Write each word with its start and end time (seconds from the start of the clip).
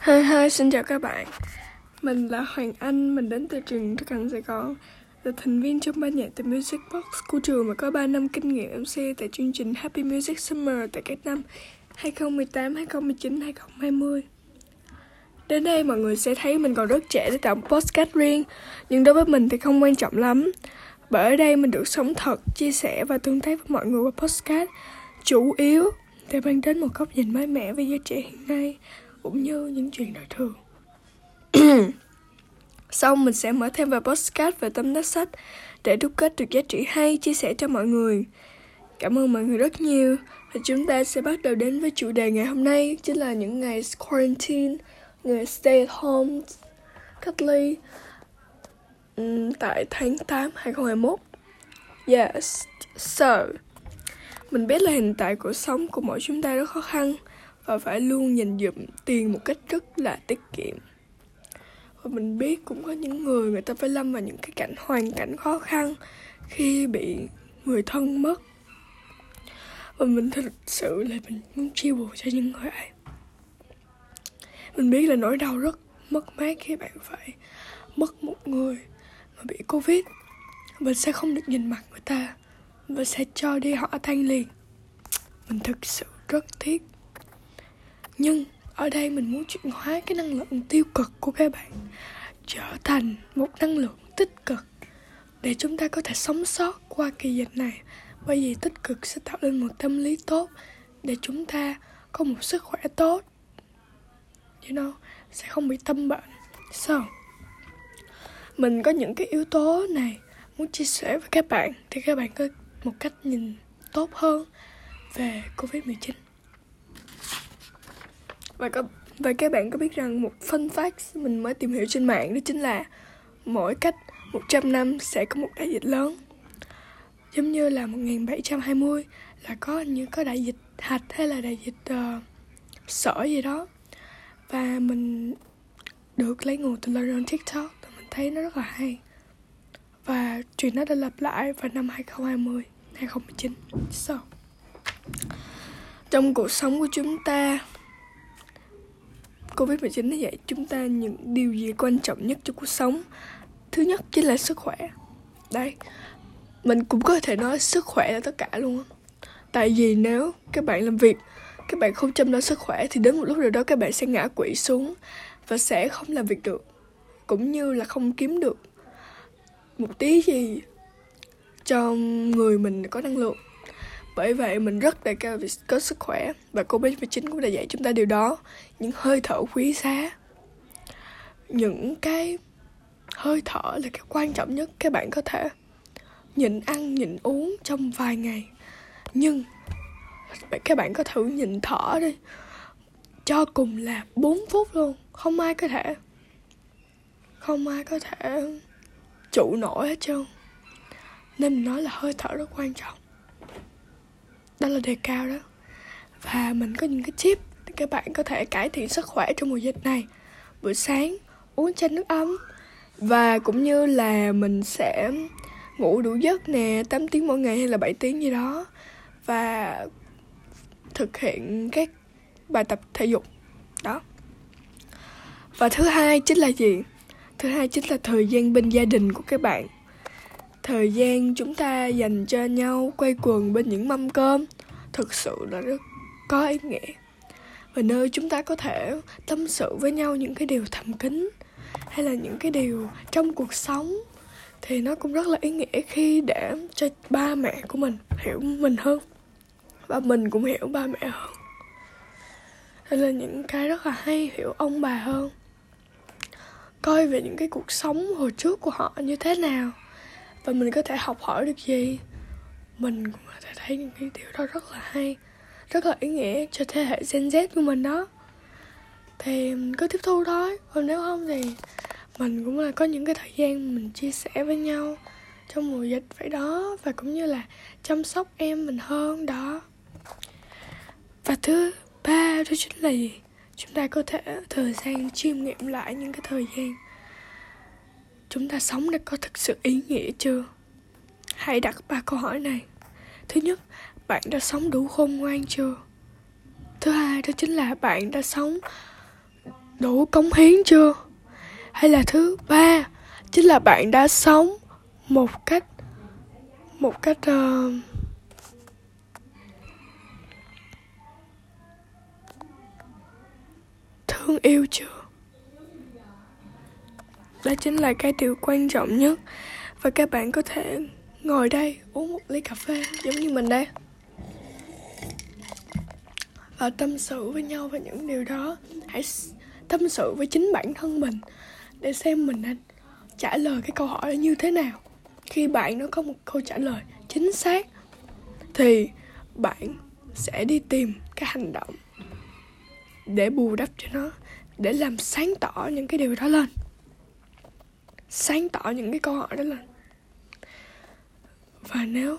Hi 0.00 0.22
hi, 0.22 0.50
xin 0.50 0.70
chào 0.70 0.82
các 0.82 1.02
bạn. 1.02 1.26
Mình 2.02 2.28
là 2.28 2.40
Hoàng 2.40 2.72
Anh, 2.78 3.14
mình 3.14 3.28
đến 3.28 3.48
từ 3.48 3.60
trường 3.60 3.96
Thực 3.96 4.10
hành 4.10 4.28
Sài 4.28 4.40
Gòn. 4.40 4.74
Là 5.24 5.32
thành 5.36 5.62
viên 5.62 5.80
trong 5.80 6.00
ban 6.00 6.16
nhạc 6.16 6.28
The 6.36 6.44
Music 6.44 6.80
Box 6.92 7.04
của 7.28 7.40
trường 7.40 7.68
mà 7.68 7.74
có 7.74 7.90
3 7.90 8.06
năm 8.06 8.28
kinh 8.28 8.48
nghiệm 8.48 8.82
MC 8.82 9.16
tại 9.16 9.28
chương 9.32 9.52
trình 9.52 9.74
Happy 9.76 10.02
Music 10.02 10.40
Summer 10.40 10.90
tại 10.92 11.02
các 11.02 11.18
năm 11.24 11.42
2018, 11.94 12.74
2019, 12.74 13.40
2020 13.40 14.22
Đến 15.48 15.64
đây 15.64 15.84
mọi 15.84 15.98
người 15.98 16.16
sẽ 16.16 16.34
thấy 16.34 16.58
mình 16.58 16.74
còn 16.74 16.86
rất 16.86 17.04
trẻ 17.08 17.28
để 17.30 17.38
tạo 17.38 17.54
podcast 17.54 18.12
riêng 18.12 18.44
Nhưng 18.90 19.04
đối 19.04 19.14
với 19.14 19.24
mình 19.24 19.48
thì 19.48 19.58
không 19.58 19.82
quan 19.82 19.94
trọng 19.94 20.16
lắm. 20.16 20.52
Bởi 21.10 21.24
ở 21.24 21.36
đây 21.36 21.56
mình 21.56 21.70
được 21.70 21.88
sống 21.88 22.14
thật, 22.14 22.40
chia 22.54 22.72
sẻ 22.72 23.04
và 23.04 23.18
tương 23.18 23.40
tác 23.40 23.58
với 23.58 23.66
mọi 23.68 23.86
người 23.86 24.02
qua 24.02 24.10
podcast 24.16 24.70
Chủ 25.24 25.54
yếu 25.56 25.90
để 26.30 26.40
mang 26.40 26.60
đến 26.60 26.80
một 26.80 26.88
góc 26.94 27.08
nhìn 27.14 27.32
mới 27.32 27.46
mẻ 27.46 27.72
về 27.72 27.84
giới 27.84 27.98
trẻ 27.98 28.16
hiện 28.16 28.48
nay 28.48 28.76
cũng 29.22 29.42
như 29.42 29.66
những 29.66 29.90
chuyện 29.90 30.12
đời 30.12 30.24
thường. 30.30 30.54
Sau 32.90 33.16
mình 33.16 33.34
sẽ 33.34 33.52
mở 33.52 33.68
thêm 33.74 33.90
vài 33.90 34.00
podcast 34.00 34.60
về 34.60 34.70
tâm 34.70 34.94
đắc 34.94 35.06
sách 35.06 35.28
để 35.84 35.96
đúc 35.96 36.12
kết 36.16 36.36
được 36.36 36.50
giá 36.50 36.60
trị 36.68 36.84
hay 36.88 37.16
chia 37.16 37.34
sẻ 37.34 37.54
cho 37.54 37.68
mọi 37.68 37.86
người. 37.86 38.24
Cảm 38.98 39.18
ơn 39.18 39.32
mọi 39.32 39.42
người 39.42 39.58
rất 39.58 39.80
nhiều 39.80 40.16
và 40.52 40.60
chúng 40.64 40.86
ta 40.86 41.04
sẽ 41.04 41.20
bắt 41.20 41.42
đầu 41.42 41.54
đến 41.54 41.80
với 41.80 41.90
chủ 41.90 42.12
đề 42.12 42.30
ngày 42.30 42.46
hôm 42.46 42.64
nay 42.64 42.96
chính 43.02 43.16
là 43.16 43.32
những 43.32 43.60
ngày 43.60 43.82
quarantine, 43.98 44.76
ngày 45.24 45.46
stay 45.46 45.80
at 45.80 45.88
home, 45.90 46.40
cách 47.20 47.42
ly 47.42 47.76
um, 49.16 49.52
tại 49.52 49.84
tháng 49.90 50.18
8 50.18 50.50
2021. 50.54 51.18
Yes, 52.06 52.64
so 52.96 53.46
mình 54.50 54.66
biết 54.66 54.82
là 54.82 54.90
hiện 54.90 55.14
tại 55.14 55.36
cuộc 55.36 55.52
sống 55.52 55.88
của 55.88 56.00
mỗi 56.00 56.20
chúng 56.20 56.42
ta 56.42 56.54
rất 56.54 56.70
khó 56.70 56.80
khăn 56.80 57.14
và 57.64 57.78
phải 57.78 58.00
luôn 58.00 58.38
dành 58.38 58.58
dụm 58.58 58.74
tiền 59.04 59.32
một 59.32 59.38
cách 59.44 59.58
rất 59.68 59.98
là 59.98 60.20
tiết 60.26 60.40
kiệm. 60.52 60.76
Và 62.02 62.10
mình 62.14 62.38
biết 62.38 62.64
cũng 62.64 62.82
có 62.82 62.92
những 62.92 63.24
người 63.24 63.50
người 63.50 63.62
ta 63.62 63.74
phải 63.74 63.90
lâm 63.90 64.12
vào 64.12 64.22
những 64.22 64.36
cái 64.36 64.50
cảnh 64.56 64.74
hoàn 64.78 65.12
cảnh 65.12 65.36
khó 65.36 65.58
khăn 65.58 65.94
khi 66.48 66.86
bị 66.86 67.16
người 67.64 67.82
thân 67.82 68.22
mất. 68.22 68.42
Và 69.96 70.06
mình 70.06 70.30
thật 70.30 70.52
sự 70.66 71.02
là 71.02 71.16
mình 71.28 71.40
muốn 71.54 71.70
chia 71.74 71.92
buồn 71.92 72.10
cho 72.14 72.30
những 72.32 72.52
người 72.52 72.70
ấy. 72.70 72.90
Mình 74.76 74.90
biết 74.90 75.06
là 75.06 75.16
nỗi 75.16 75.36
đau 75.36 75.58
rất 75.58 75.78
mất 76.10 76.36
mát 76.36 76.56
khi 76.60 76.76
bạn 76.76 76.92
phải 77.02 77.32
mất 77.96 78.24
một 78.24 78.48
người 78.48 78.78
mà 79.36 79.42
bị 79.44 79.56
covid. 79.68 80.04
Mình 80.80 80.94
sẽ 80.94 81.12
không 81.12 81.34
được 81.34 81.48
nhìn 81.48 81.70
mặt 81.70 81.82
người 81.90 82.00
ta. 82.04 82.36
Và 82.88 83.04
sẽ 83.04 83.24
cho 83.34 83.58
đi 83.58 83.74
họ 83.74 83.98
tan 84.02 84.26
liền. 84.28 84.48
Mình 85.48 85.60
thực 85.60 85.86
sự 85.86 86.06
rất 86.28 86.44
tiếc 86.58 86.82
nhưng 88.20 88.44
ở 88.74 88.90
đây 88.90 89.10
mình 89.10 89.32
muốn 89.32 89.44
chuyển 89.44 89.72
hóa 89.72 90.00
cái 90.06 90.14
năng 90.16 90.38
lượng 90.38 90.62
tiêu 90.68 90.84
cực 90.94 91.12
của 91.20 91.32
các 91.32 91.52
bạn, 91.52 91.70
trở 92.46 92.76
thành 92.84 93.16
một 93.34 93.48
năng 93.60 93.78
lượng 93.78 93.98
tích 94.16 94.46
cực 94.46 94.64
để 95.42 95.54
chúng 95.54 95.76
ta 95.76 95.88
có 95.88 96.02
thể 96.04 96.14
sống 96.14 96.44
sót 96.44 96.82
qua 96.88 97.10
kỳ 97.18 97.34
dịch 97.34 97.56
này. 97.56 97.82
Bởi 98.26 98.40
vì 98.40 98.54
tích 98.60 98.82
cực 98.82 99.06
sẽ 99.06 99.20
tạo 99.24 99.38
nên 99.42 99.60
một 99.60 99.68
tâm 99.78 99.98
lý 99.98 100.18
tốt 100.26 100.50
để 101.02 101.16
chúng 101.22 101.46
ta 101.46 101.74
có 102.12 102.24
một 102.24 102.44
sức 102.44 102.62
khỏe 102.62 102.80
tốt. 102.96 103.22
You 104.62 104.76
know, 104.76 104.92
sẽ 105.32 105.46
không 105.48 105.68
bị 105.68 105.78
tâm 105.84 106.08
bệnh. 106.08 106.30
So, 106.72 107.04
mình 108.56 108.82
có 108.82 108.90
những 108.90 109.14
cái 109.14 109.26
yếu 109.26 109.44
tố 109.44 109.86
này 109.90 110.18
muốn 110.58 110.72
chia 110.72 110.84
sẻ 110.84 111.18
với 111.18 111.28
các 111.30 111.48
bạn 111.48 111.72
thì 111.90 112.00
các 112.00 112.14
bạn 112.14 112.30
có 112.34 112.48
một 112.84 112.92
cách 113.00 113.12
nhìn 113.24 113.54
tốt 113.92 114.10
hơn 114.12 114.44
về 115.14 115.42
covid 115.56 115.84
19 115.86 116.29
và 118.60 118.68
các 118.68 118.84
và 119.18 119.32
các 119.32 119.52
bạn 119.52 119.70
có 119.70 119.78
biết 119.78 119.94
rằng 119.94 120.22
một 120.22 120.32
fun 120.40 120.68
fact 120.68 121.20
mình 121.20 121.42
mới 121.42 121.54
tìm 121.54 121.72
hiểu 121.72 121.86
trên 121.88 122.04
mạng 122.04 122.34
đó 122.34 122.40
chính 122.44 122.60
là 122.60 122.84
mỗi 123.44 123.74
cách 123.74 123.94
100 124.32 124.72
năm 124.72 124.98
sẽ 124.98 125.24
có 125.24 125.40
một 125.40 125.48
đại 125.56 125.70
dịch 125.70 125.84
lớn. 125.84 126.16
Giống 127.34 127.52
như 127.52 127.68
là 127.68 127.86
1720 127.86 129.04
là 129.48 129.56
có 129.60 129.80
như 129.80 130.06
có 130.06 130.24
đại 130.24 130.44
dịch 130.44 130.56
hạch 130.78 131.02
hay 131.10 131.28
là 131.28 131.40
đại 131.40 131.58
dịch 131.64 131.74
ờ, 131.84 132.16
uh, 132.16 132.22
sởi 132.88 133.30
gì 133.30 133.42
đó. 133.42 133.66
Và 134.48 134.78
mình 134.80 135.34
được 136.16 136.46
lấy 136.46 136.56
nguồn 136.56 136.76
từ 136.76 136.92
lời 136.92 137.24
TikTok 137.26 137.70
và 137.82 137.88
mình 137.96 138.06
thấy 138.10 138.30
nó 138.30 138.42
rất 138.42 138.56
là 138.56 138.62
hay. 138.62 138.98
Và 140.04 140.42
chuyện 140.56 140.74
nó 140.74 140.84
đã 140.84 140.94
lặp 140.94 141.12
lại 141.20 141.52
vào 141.52 141.70
năm 141.74 141.88
2020, 141.88 142.62
2019. 142.94 143.52
So, 143.90 144.18
trong 146.10 146.34
cuộc 146.34 146.50
sống 146.50 146.80
của 146.80 146.88
chúng 146.92 147.16
ta 147.24 147.58
Covid-19 149.56 150.10
đã 150.10 150.16
dạy 150.16 150.36
chúng 150.46 150.66
ta 150.66 150.86
những 150.86 151.16
điều 151.34 151.52
gì 151.52 151.72
quan 151.72 151.98
trọng 151.98 152.26
nhất 152.26 152.38
cho 152.44 152.52
cuộc 152.56 152.66
sống. 152.66 153.02
Thứ 153.72 153.82
nhất 153.82 154.00
chính 154.10 154.24
là 154.24 154.36
sức 154.36 154.56
khỏe. 154.56 154.76
Đây, 155.52 155.74
mình 156.64 156.84
cũng 156.84 157.00
có 157.00 157.20
thể 157.22 157.36
nói 157.36 157.58
sức 157.58 157.84
khỏe 157.84 158.12
là 158.12 158.20
tất 158.20 158.38
cả 158.38 158.48
luôn 158.52 158.84
Tại 159.52 159.74
vì 159.76 159.94
nếu 159.94 160.32
các 160.52 160.64
bạn 160.64 160.84
làm 160.84 160.96
việc 160.96 161.16
Các 161.68 161.80
bạn 161.80 161.94
không 161.94 162.12
chăm 162.12 162.32
lo 162.32 162.40
sức 162.40 162.58
khỏe 162.58 162.86
Thì 162.90 163.00
đến 163.00 163.16
một 163.16 163.24
lúc 163.24 163.38
nào 163.38 163.50
đó 163.50 163.64
các 163.64 163.78
bạn 163.78 163.92
sẽ 163.92 164.06
ngã 164.06 164.28
quỵ 164.28 164.54
xuống 164.54 164.94
Và 165.48 165.58
sẽ 165.58 165.88
không 165.88 166.06
làm 166.08 166.26
việc 166.26 166.42
được 166.42 166.64
Cũng 167.26 167.52
như 167.52 167.72
là 167.72 167.84
không 167.84 168.12
kiếm 168.12 168.40
được 168.40 168.56
Một 169.78 169.98
tí 169.98 170.22
gì 170.22 170.60
Cho 171.64 171.92
người 172.34 172.58
mình 172.58 172.86
có 172.86 173.00
năng 173.00 173.16
lượng 173.16 173.36
bởi 174.20 174.34
vậy 174.34 174.58
mình 174.58 174.78
rất 174.78 175.04
đề 175.04 175.14
cao 175.14 175.36
việc 175.36 175.52
có 175.66 175.80
sức 175.80 176.00
khỏe 176.00 176.32
và 176.52 176.62
Covid-19 176.62 177.30
cũng 177.30 177.40
đã 177.40 177.48
dạy 177.48 177.66
chúng 177.68 177.82
ta 177.82 177.92
điều 177.92 178.06
đó. 178.06 178.38
Những 178.78 178.90
hơi 178.94 179.20
thở 179.22 179.42
quý 179.54 179.72
giá. 179.72 180.10
Những 181.48 181.96
cái 181.96 182.38
hơi 183.14 183.42
thở 183.44 183.78
là 183.82 183.88
cái 183.92 184.02
quan 184.08 184.32
trọng 184.32 184.54
nhất 184.54 184.70
các 184.78 184.92
bạn 184.92 185.10
có 185.10 185.22
thể 185.24 185.48
nhịn 186.36 186.60
ăn, 186.60 186.94
nhịn 186.94 187.16
uống 187.22 187.56
trong 187.62 187.90
vài 187.90 188.16
ngày. 188.16 188.48
Nhưng 189.14 189.44
các 190.64 190.76
bạn 190.76 190.92
có 190.92 191.04
thử 191.04 191.24
nhịn 191.24 191.60
thở 191.60 191.98
đi. 192.00 192.16
Cho 193.24 193.44
cùng 193.44 193.76
là 193.76 194.04
4 194.16 194.38
phút 194.50 194.68
luôn, 194.74 194.94
không 195.12 195.40
ai 195.40 195.54
có 195.54 195.68
thể 195.68 195.94
không 197.38 197.68
ai 197.68 197.84
có 197.84 197.98
thể 197.98 198.58
trụ 199.32 199.56
nổi 199.56 199.88
hết 199.88 200.00
trơn. 200.00 200.24
Nên 201.38 201.54
mình 201.54 201.64
nói 201.64 201.82
là 201.82 201.90
hơi 201.94 202.14
thở 202.18 202.34
rất 202.34 202.50
quan 202.56 202.74
trọng 202.74 202.99
đó 204.60 204.68
là 204.68 204.80
đề 204.82 204.96
cao 205.02 205.28
đó. 205.28 205.38
Và 206.22 206.52
mình 206.52 206.76
có 206.76 206.86
những 206.86 207.02
cái 207.02 207.12
tip 207.22 207.38
để 207.66 207.72
các 207.76 207.90
bạn 207.90 208.12
có 208.12 208.22
thể 208.22 208.44
cải 208.44 208.68
thiện 208.68 208.88
sức 208.88 209.06
khỏe 209.06 209.32
trong 209.36 209.48
mùa 209.48 209.56
dịch 209.56 209.84
này. 209.84 210.06
Buổi 210.62 210.74
sáng, 210.74 211.16
uống 211.56 211.74
chanh 211.74 211.94
nước 211.94 212.08
ấm. 212.08 212.36
Và 212.98 213.38
cũng 213.38 213.64
như 213.64 213.86
là 213.86 214.32
mình 214.32 214.62
sẽ 214.62 215.10
ngủ 215.78 216.02
đủ 216.02 216.14
giấc 216.14 216.48
nè 216.48 216.82
8 216.90 217.08
tiếng 217.08 217.26
mỗi 217.26 217.38
ngày 217.38 217.58
hay 217.58 217.68
là 217.68 217.76
7 217.76 217.94
tiếng 217.94 218.22
gì 218.22 218.30
đó. 218.30 218.66
Và 219.26 219.86
thực 220.94 221.16
hiện 221.16 221.70
các 221.72 221.90
bài 222.48 222.64
tập 222.64 222.80
thể 222.94 223.06
dục. 223.06 223.24
Đó. 223.82 224.00
Và 225.58 225.68
thứ 225.68 225.84
hai 225.84 226.20
chính 226.20 226.38
là 226.38 226.48
gì? 226.48 226.82
Thứ 227.38 227.48
hai 227.48 227.68
chính 227.68 227.84
là 227.90 227.96
thời 228.02 228.26
gian 228.26 228.52
bên 228.52 228.68
gia 228.68 228.84
đình 228.84 229.12
của 229.12 229.22
các 229.26 229.40
bạn 229.40 229.66
thời 230.70 230.92
gian 230.92 231.34
chúng 231.34 231.54
ta 231.54 231.86
dành 231.86 232.26
cho 232.26 232.44
nhau 232.44 232.92
quay 232.96 233.14
quần 233.22 233.52
bên 233.52 233.68
những 233.68 233.88
mâm 233.88 234.10
cơm, 234.10 234.44
thực 234.92 235.14
sự 235.14 235.36
là 235.50 235.60
rất 235.60 235.80
có 236.28 236.46
ý 236.46 236.58
nghĩa. 236.62 236.92
Và 237.74 237.82
nơi 237.82 238.08
chúng 238.08 238.28
ta 238.28 238.42
có 238.42 238.56
thể 238.56 239.00
tâm 239.26 239.48
sự 239.48 239.76
với 239.80 239.92
nhau 239.92 240.16
những 240.16 240.34
cái 240.34 240.46
điều 240.46 240.64
thầm 240.70 240.92
kín, 240.92 241.30
hay 241.88 242.04
là 242.04 242.14
những 242.14 242.38
cái 242.38 242.50
điều 242.50 242.88
trong 243.10 243.32
cuộc 243.32 243.54
sống, 243.54 243.94
thì 244.62 244.80
nó 244.80 244.94
cũng 244.94 245.12
rất 245.12 245.26
là 245.26 245.38
ý 245.40 245.50
nghĩa 245.50 245.80
khi 245.86 246.20
để 246.20 246.52
cho 246.74 246.88
ba 247.10 247.34
mẹ 247.34 247.62
của 247.68 247.78
mình 247.78 247.96
hiểu 248.18 248.40
mình 248.40 248.76
hơn. 248.78 248.98
Và 249.86 250.00
mình 250.00 250.30
cũng 250.30 250.44
hiểu 250.44 250.66
ba 250.70 250.86
mẹ 250.86 250.98
hơn. 251.02 251.32
Hay 252.82 252.98
là 252.98 253.10
những 253.10 253.42
cái 253.48 253.68
rất 253.68 253.86
là 253.86 253.92
hay 254.02 254.30
hiểu 254.34 254.54
ông 254.58 254.80
bà 254.80 254.94
hơn. 254.94 255.30
Coi 256.82 257.06
về 257.06 257.22
những 257.22 257.36
cái 257.36 257.48
cuộc 257.48 257.72
sống 257.72 258.14
hồi 258.14 258.30
trước 258.36 258.60
của 258.60 258.70
họ 258.74 258.92
như 258.96 259.16
thế 259.16 259.34
nào 259.34 259.70
và 260.44 260.52
mình 260.52 260.70
có 260.70 260.82
thể 260.82 260.96
học 260.96 261.20
hỏi 261.20 261.46
được 261.46 261.58
gì? 261.58 261.98
Mình 262.78 263.12
cũng 263.12 263.20
có 263.26 263.32
thể 263.40 263.52
thấy 263.56 263.76
những 263.76 263.90
cái 264.00 264.10
điều 264.14 264.26
đó 264.38 264.46
rất 264.52 264.72
là 264.72 264.78
hay, 264.82 265.16
rất 265.70 265.86
là 265.86 265.96
ý 266.00 266.08
nghĩa 266.08 266.46
cho 266.50 266.64
thế 266.68 266.84
hệ 266.84 267.02
Gen 267.12 267.28
Z 267.28 267.48
của 267.54 267.60
mình 267.60 267.82
đó. 267.82 268.06
Thì 269.18 269.54
mình 269.54 269.76
cứ 269.76 269.88
tiếp 269.88 269.98
thu 270.02 270.24
thôi. 270.24 270.58
Còn 270.74 270.86
nếu 270.86 271.00
không 271.00 271.26
thì 271.26 271.42
mình 272.18 272.44
cũng 272.44 272.58
là 272.58 272.70
có 272.70 272.84
những 272.84 273.04
cái 273.04 273.14
thời 273.14 273.32
gian 273.36 273.74
mình 273.74 273.90
chia 273.90 274.10
sẻ 274.10 274.44
với 274.44 274.56
nhau 274.56 274.96
trong 275.54 275.72
mùa 275.72 275.82
dịch 275.82 276.04
vậy 276.18 276.28
đó, 276.28 276.76
và 276.84 276.92
cũng 276.92 277.14
như 277.14 277.26
là 277.26 277.42
chăm 277.82 278.04
sóc 278.04 278.28
em 278.36 278.66
mình 278.66 278.78
hơn 278.78 279.26
đó. 279.26 279.60
Và 281.24 281.36
thứ 281.42 281.72
ba, 282.02 282.36
đó 282.36 282.56
chính 282.56 282.72
là 282.76 282.90
gì? 282.90 283.20
Chúng 283.56 283.74
ta 283.74 283.86
có 283.86 284.02
thể 284.06 284.20
thời 284.50 284.72
gian 284.72 285.10
chiêm 285.10 285.44
nghiệm 285.44 285.66
lại 285.66 285.94
những 285.94 286.12
cái 286.12 286.20
thời 286.24 286.46
gian 286.56 286.74
chúng 288.30 288.48
ta 288.48 288.58
sống 288.58 288.90
đã 288.90 288.98
có 289.04 289.16
thực 289.16 289.38
sự 289.38 289.56
ý 289.62 289.80
nghĩa 289.88 290.10
chưa? 290.18 290.44
Hãy 291.36 291.60
đặt 291.60 291.76
ba 291.88 292.02
câu 292.06 292.18
hỏi 292.18 292.38
này. 292.38 292.60
Thứ 293.28 293.40
nhất 293.40 293.60
bạn 294.08 294.22
đã 294.26 294.38
sống 294.38 294.70
đủ 294.70 294.88
khôn 294.88 295.16
ngoan 295.16 295.44
chưa? 295.44 295.76
Thứ 296.80 296.90
hai 296.90 297.22
đó 297.22 297.32
chính 297.36 297.50
là 297.50 297.74
bạn 297.80 298.10
đã 298.10 298.22
sống 298.22 298.58
đủ 299.80 300.04
cống 300.06 300.32
hiến 300.32 300.64
chưa? 300.64 300.94
Hay 301.72 301.90
là 301.90 302.02
thứ 302.06 302.36
ba 302.48 302.88
chính 303.30 303.44
là 303.44 303.58
bạn 303.58 303.90
đã 303.90 304.08
sống 304.08 304.56
một 305.08 305.46
cách 305.46 305.64
một 306.78 307.02
cách 307.02 307.18
uh, 307.18 307.72
thương 314.06 314.38
yêu 314.42 314.66
chưa? 314.70 314.99
Đó 317.44 317.54
chính 317.60 317.76
là 317.76 317.92
cái 317.92 318.12
điều 318.18 318.34
quan 318.40 318.68
trọng 318.68 318.98
nhất. 318.98 319.20
Và 319.82 319.90
các 319.90 320.10
bạn 320.10 320.32
có 320.32 320.42
thể 320.42 320.78
ngồi 321.22 321.48
đây, 321.48 321.78
uống 321.92 322.12
một 322.12 322.22
ly 322.28 322.40
cà 322.40 322.54
phê 322.54 322.82
giống 323.04 323.14
như 323.14 323.32
mình 323.32 323.48
đây. 323.48 323.66
Và 326.58 326.70
tâm 326.70 326.98
sự 326.98 327.30
với 327.30 327.42
nhau 327.42 327.68
về 327.68 327.80
những 327.80 328.06
điều 328.06 328.24
đó. 328.24 328.56
Hãy 328.86 329.02
tâm 329.68 329.88
sự 329.88 330.14
với 330.16 330.26
chính 330.26 330.50
bản 330.52 330.74
thân 330.74 331.00
mình 331.00 331.20
để 331.80 331.92
xem 331.92 332.26
mình 332.26 332.42
đã 332.42 332.54
trả 333.18 333.36
lời 333.36 333.60
cái 333.62 333.70
câu 333.74 333.86
hỏi 333.86 334.12
đó 334.12 334.18
như 334.18 334.34
thế 334.34 334.50
nào. 334.50 334.80
Khi 335.26 335.48
bạn 335.48 335.78
nó 335.78 335.86
có 335.90 336.02
một 336.02 336.14
câu 336.24 336.42
trả 336.44 336.58
lời 336.58 336.82
chính 337.08 337.32
xác, 337.32 337.66
thì 338.54 338.88
bạn 339.34 339.76
sẽ 340.14 340.44
đi 340.44 340.58
tìm 340.58 340.94
cái 341.16 341.30
hành 341.32 341.52
động 341.52 341.74
để 343.06 343.30
bù 343.30 343.56
đắp 343.56 343.68
cho 343.78 343.88
nó, 343.92 344.10
để 344.58 344.72
làm 344.72 344.98
sáng 344.98 345.34
tỏ 345.40 345.68
những 345.72 345.86
cái 345.86 345.98
điều 345.98 346.14
đó 346.14 346.26
lên 346.26 346.46
sáng 348.10 348.48
tỏ 348.48 348.70
những 348.70 348.90
cái 348.90 349.00
câu 349.00 349.14
hỏi 349.14 349.36
đó 349.36 349.44
lên 349.44 349.66
và 351.60 351.84
nếu 351.84 352.18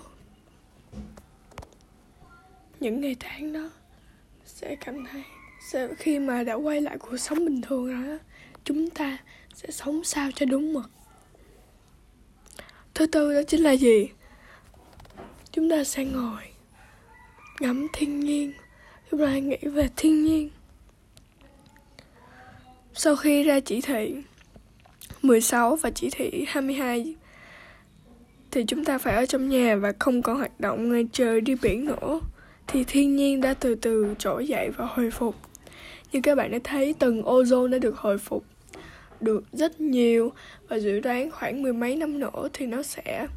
những 2.79 3.01
ngày 3.01 3.15
tháng 3.19 3.53
đó 3.53 3.69
sẽ 4.45 4.75
cảm 4.75 5.05
thấy 5.05 5.23
sẽ, 5.61 5.87
khi 5.97 6.19
mà 6.19 6.43
đã 6.43 6.53
quay 6.53 6.81
lại 6.81 6.97
cuộc 6.97 7.17
sống 7.17 7.45
bình 7.45 7.61
thường 7.61 7.87
rồi 7.87 8.07
đó 8.07 8.23
chúng 8.63 8.89
ta 8.89 9.17
sẽ 9.53 9.71
sống 9.71 10.03
sao 10.03 10.31
cho 10.35 10.45
đúng 10.45 10.73
mực? 10.73 10.91
Thứ 12.93 13.07
tư 13.07 13.33
đó 13.33 13.41
chính 13.47 13.61
là 13.63 13.71
gì? 13.71 14.09
Chúng 15.51 15.69
ta 15.69 15.83
sẽ 15.83 16.05
ngồi 16.05 16.43
ngắm 17.59 17.87
thiên 17.93 18.19
nhiên 18.19 18.53
chúng 19.11 19.19
ta 19.19 19.37
nghĩ 19.37 19.57
về 19.57 19.89
thiên 19.95 20.23
nhiên. 20.23 20.49
Sau 22.93 23.15
khi 23.15 23.43
ra 23.43 23.59
chỉ 23.59 23.81
thị 23.81 24.15
16 25.21 25.75
và 25.75 25.89
chỉ 25.89 26.09
thị 26.09 26.45
22 26.47 27.15
thì 28.51 28.63
chúng 28.67 28.85
ta 28.85 28.97
phải 28.97 29.15
ở 29.15 29.25
trong 29.25 29.49
nhà 29.49 29.75
và 29.75 29.93
không 29.99 30.21
còn 30.21 30.37
hoạt 30.37 30.59
động 30.59 30.89
ngoài 30.89 31.07
trời 31.11 31.41
đi 31.41 31.55
biển 31.61 31.85
nữa. 31.85 32.19
Thì 32.67 32.83
thiên 32.83 33.15
nhiên 33.15 33.41
đã 33.41 33.53
từ 33.53 33.75
từ 33.75 34.15
trỗi 34.19 34.47
dậy 34.47 34.69
và 34.77 34.85
hồi 34.85 35.11
phục. 35.11 35.35
Như 36.11 36.19
các 36.23 36.35
bạn 36.35 36.51
đã 36.51 36.59
thấy, 36.63 36.93
tầng 36.99 37.21
ozone 37.21 37.67
đã 37.67 37.77
được 37.77 37.97
hồi 37.97 38.17
phục 38.17 38.45
được 39.19 39.43
rất 39.51 39.81
nhiều 39.81 40.31
và 40.67 40.79
dự 40.79 40.99
đoán 40.99 41.31
khoảng 41.31 41.63
mười 41.63 41.73
mấy 41.73 41.95
năm 41.95 42.19
nữa 42.19 42.47
thì 42.53 42.65
nó 42.65 42.83
sẽ 42.83 43.27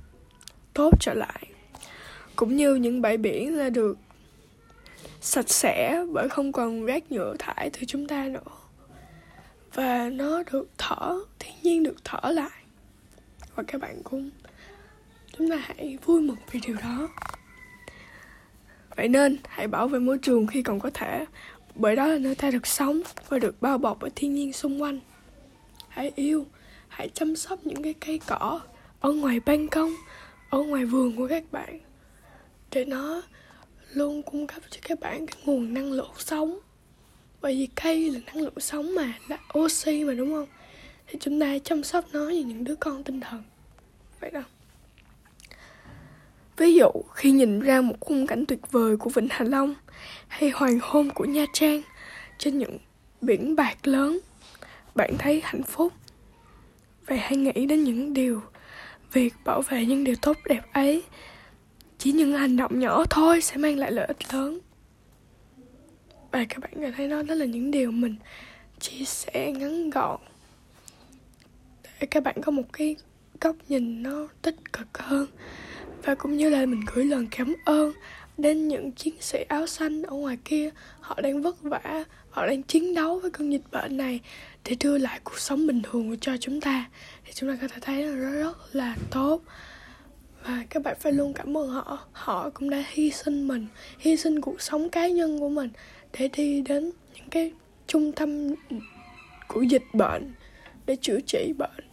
tốt 0.75 0.91
trở 1.01 1.15
lại. 1.15 1.47
Cũng 2.37 2.57
như 2.57 2.75
những 2.75 3.03
bãi 3.03 3.17
biển 3.17 3.57
là 3.57 3.71
được 3.71 3.99
sạch 5.21 5.51
sẽ 5.51 6.05
bởi 6.13 6.29
không 6.29 6.53
còn 6.53 6.87
rác 6.87 7.13
nhựa 7.13 7.35
thải 7.39 7.71
từ 7.71 7.79
chúng 7.87 8.07
ta 8.07 8.29
nữa 8.29 8.64
và 9.75 10.09
nó 10.09 10.43
được 10.53 10.69
thở, 10.79 11.19
thiên 11.39 11.55
nhiên 11.63 11.83
được 11.83 11.97
thở 12.05 12.31
lại. 12.31 12.63
Và 13.55 13.63
các 13.67 13.81
bạn 13.81 14.03
cũng, 14.05 14.31
chúng 15.39 15.51
ta 15.51 15.57
hãy 15.57 15.99
vui 16.05 16.21
mừng 16.21 16.37
vì 16.51 16.61
điều 16.67 16.77
đó. 16.77 17.09
Vậy 18.97 19.09
nên, 19.09 19.37
hãy 19.49 19.69
bảo 19.69 19.89
vệ 19.89 19.99
môi 19.99 20.19
trường 20.19 20.47
khi 20.47 20.63
còn 20.63 20.81
có 20.81 20.91
thể, 20.95 21.25
bởi 21.75 21.97
đó 21.97 22.07
là 22.07 22.19
nơi 22.19 22.35
ta 22.35 22.51
được 22.51 22.67
sống 22.67 23.03
và 23.29 23.39
được 23.39 23.63
bao 23.63 23.79
bọc 23.79 23.99
bởi 24.01 24.11
thiên 24.17 24.35
nhiên 24.35 24.53
xung 24.53 24.83
quanh. 24.83 25.01
Hãy 25.89 26.13
yêu, 26.15 26.47
hãy 26.89 27.09
chăm 27.09 27.37
sóc 27.37 27.67
những 27.67 27.83
cái 27.83 27.95
cây 28.01 28.21
cỏ 28.27 28.61
ở 29.01 29.13
ngoài 29.13 29.41
ban 29.47 29.69
công, 29.69 29.95
ở 30.51 30.63
ngoài 30.63 30.85
vườn 30.85 31.17
của 31.17 31.29
các 31.29 31.53
bạn. 31.53 31.81
Để 32.71 32.85
nó 32.85 33.23
luôn 33.93 34.23
cung 34.23 34.47
cấp 34.47 34.63
cho 34.71 34.79
các 34.83 35.01
bạn 35.01 35.27
cái 35.27 35.37
nguồn 35.45 35.75
năng 35.75 35.93
lượng 35.93 36.13
sống 36.19 36.59
bởi 37.45 37.55
vì 37.55 37.69
cây 37.85 38.11
là 38.11 38.21
năng 38.27 38.45
lượng 38.45 38.61
sống 38.61 38.95
mà, 38.95 39.13
là 39.29 39.39
oxy 39.59 40.05
mà, 40.05 40.15
đúng 40.15 40.33
không? 40.33 40.47
Thì 41.07 41.19
chúng 41.21 41.41
ta 41.41 41.59
chăm 41.65 41.85
sóc 41.85 42.05
nó 42.13 42.29
như 42.29 42.45
những 42.45 42.65
đứa 42.65 42.75
con 42.75 43.05
tinh 43.05 43.21
thần. 43.21 43.43
Vậy 44.21 44.31
đó 44.31 44.43
ví 46.57 46.75
dụ, 46.75 46.91
khi 47.15 47.31
nhìn 47.31 47.61
ra 47.61 47.81
một 47.81 47.97
khung 48.01 48.27
cảnh 48.27 48.47
tuyệt 48.47 48.59
vời 48.71 48.97
của 48.97 49.11
vịnh 49.11 49.29
hạ 49.31 49.45
long 49.45 49.75
hay 50.29 50.51
hoàng 50.51 50.79
hôn 50.83 51.11
của 51.11 51.25
nha 51.25 51.47
trang 51.53 51.83
trên 52.39 52.59
những 52.59 52.79
biển 53.21 53.57
bạc 53.57 53.87
lớn, 53.87 54.19
bạn 54.95 55.15
thấy 55.19 55.41
hạnh 55.45 55.63
phúc. 55.63 55.93
Vậy 57.07 57.19
hãy 57.19 57.37
nghĩ 57.37 57.67
đến 57.67 57.85
những 57.85 58.15
điều, 58.15 58.43
việc 59.13 59.35
bảo 59.45 59.63
vệ 59.63 59.87
những 59.87 60.05
điều 60.05 60.17
tốt 60.23 60.37
đẹp 60.45 60.63
ấy. 60.73 61.03
Chỉ 61.99 62.13
những 62.13 62.33
hành 62.33 62.57
động 62.57 62.81
nhỏ 62.81 63.05
thôi 63.11 63.41
sẽ 63.41 63.57
mang 63.57 63.79
lại 63.79 63.93
lợi 63.93 64.07
ích 64.07 64.35
lớn 64.35 64.61
và 66.35 66.45
các 66.49 66.59
bạn 66.59 66.71
có 66.75 66.91
thấy 66.97 67.09
đó 67.09 67.23
đó 67.23 67.35
là 67.35 67.45
những 67.45 67.71
điều 67.71 67.91
mình 67.91 68.17
chia 68.81 69.05
sẻ 69.05 69.53
ngắn 69.53 69.91
gọn. 69.91 70.21
Để 72.01 72.07
các 72.11 72.23
bạn 72.23 72.37
có 72.43 72.53
một 72.53 72.63
cái 72.73 72.97
góc 73.41 73.57
nhìn 73.69 74.03
nó 74.03 74.29
tích 74.43 74.73
cực 74.73 74.99
hơn. 74.99 75.27
Và 76.03 76.15
cũng 76.15 76.37
như 76.37 76.49
là 76.49 76.67
mình 76.67 76.81
gửi 76.95 77.05
lời 77.05 77.27
cảm 77.31 77.55
ơn 77.65 77.93
đến 78.39 78.69
những 78.69 78.93
chiến 78.93 79.15
sĩ 79.21 79.39
áo 79.49 79.67
xanh 79.67 80.03
ở 80.03 80.17
ngoài 80.17 80.39
kia. 80.45 80.71
Họ 81.01 81.21
đang 81.21 81.43
vất 81.43 81.63
vả, 81.63 82.05
họ 82.31 82.47
đang 82.47 82.63
chiến 82.63 82.95
đấu 82.95 83.19
với 83.19 83.31
cơn 83.31 83.53
dịch 83.53 83.71
bệnh 83.73 83.97
này 83.97 84.21
để 84.65 84.77
đưa 84.81 84.99
lại 84.99 85.21
cuộc 85.25 85.39
sống 85.39 85.67
bình 85.67 85.83
thường 85.83 86.19
cho 86.19 86.37
chúng 86.37 86.61
ta. 86.61 86.85
Thì 87.25 87.33
chúng 87.35 87.51
ta 87.51 87.59
có 87.61 87.69
thể 87.69 87.79
thấy 87.81 88.03
là 88.03 88.15
nó 88.15 88.31
rất 88.31 88.57
là 88.73 88.97
tốt. 89.11 89.43
Và 90.45 90.65
các 90.71 90.83
bạn 90.83 90.97
phải 91.01 91.13
luôn 91.13 91.33
cảm 91.33 91.57
ơn 91.57 91.69
họ. 91.69 91.99
Họ 92.13 92.51
cũng 92.51 92.71
đã 92.71 92.85
hy 92.87 93.11
sinh 93.11 93.49
mình, 93.49 93.67
hy 93.99 94.17
sinh 94.17 94.41
cuộc 94.41 94.63
sống 94.63 94.91
cá 94.91 95.09
nhân 95.09 95.39
của 95.41 95.49
mình 95.49 95.71
để 96.19 96.29
đi 96.29 96.63
đến 96.63 96.93
những 97.15 97.29
cái 97.31 97.53
trung 97.87 98.13
tâm 98.13 98.55
của 99.49 99.63
dịch 99.63 99.85
bệnh 99.93 100.33
để 100.87 100.97
chữa 101.01 101.19
trị 101.27 101.53
bệnh. 101.59 101.85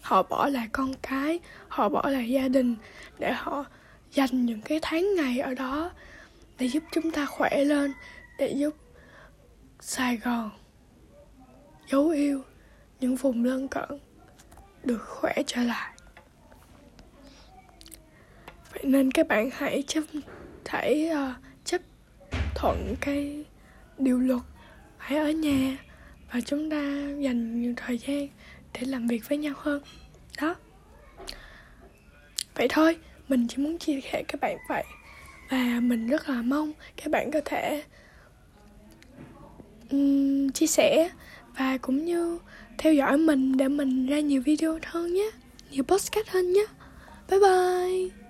Họ 0.00 0.22
bỏ 0.22 0.48
lại 0.48 0.68
con 0.72 0.94
cái 1.02 1.40
họ 1.68 1.88
bỏ 1.88 2.08
lại 2.08 2.30
gia 2.30 2.48
đình 2.48 2.76
để 3.18 3.32
họ 3.32 3.64
dành 4.12 4.46
những 4.46 4.60
cái 4.60 4.78
tháng 4.82 5.14
ngày 5.16 5.40
ở 5.40 5.54
đó 5.54 5.90
để 6.58 6.66
giúp 6.66 6.82
chúng 6.92 7.10
ta 7.10 7.26
khỏe 7.26 7.64
lên 7.64 7.92
để 8.38 8.48
giúp 8.48 8.74
sài 9.80 10.16
gòn 10.16 10.50
dấu 11.90 12.08
yêu 12.08 12.42
những 13.00 13.16
vùng 13.16 13.44
lân 13.44 13.68
cận 13.68 13.88
được 14.84 15.02
khỏe 15.02 15.34
trở 15.46 15.62
lại. 15.62 15.92
Vậy 18.72 18.84
nên 18.84 19.10
các 19.10 19.28
bạn 19.28 19.50
hãy 19.52 19.84
chấp 19.86 20.04
hãy 20.66 21.10
uh, 21.10 21.45
thuận 22.56 22.96
cái 23.00 23.44
điều 23.98 24.18
luật 24.18 24.42
hãy 24.96 25.18
ở 25.18 25.30
nhà 25.30 25.76
và 26.32 26.40
chúng 26.40 26.70
ta 26.70 26.82
dành 27.20 27.60
nhiều 27.60 27.74
thời 27.76 27.98
gian 27.98 28.28
để 28.74 28.80
làm 28.80 29.06
việc 29.06 29.28
với 29.28 29.38
nhau 29.38 29.54
hơn. 29.56 29.82
Đó. 30.40 30.54
Vậy 32.54 32.66
thôi 32.70 32.96
mình 33.28 33.46
chỉ 33.48 33.56
muốn 33.56 33.78
chia 33.78 34.00
sẻ 34.00 34.22
các 34.28 34.40
bạn 34.40 34.56
vậy. 34.68 34.84
Và 35.50 35.80
mình 35.82 36.08
rất 36.08 36.28
là 36.28 36.42
mong 36.42 36.72
các 36.96 37.10
bạn 37.10 37.30
có 37.30 37.40
thể 37.44 37.82
um, 39.90 40.48
chia 40.50 40.66
sẻ 40.66 41.10
và 41.58 41.78
cũng 41.78 42.04
như 42.04 42.38
theo 42.78 42.94
dõi 42.94 43.18
mình 43.18 43.56
để 43.56 43.68
mình 43.68 44.06
ra 44.06 44.20
nhiều 44.20 44.42
video 44.42 44.78
hơn 44.86 45.14
nhé 45.14 45.30
nhiều 45.70 45.84
podcast 45.84 46.28
hơn 46.28 46.52
nhé. 46.52 46.66
Bye 47.28 47.40
bye! 47.40 48.25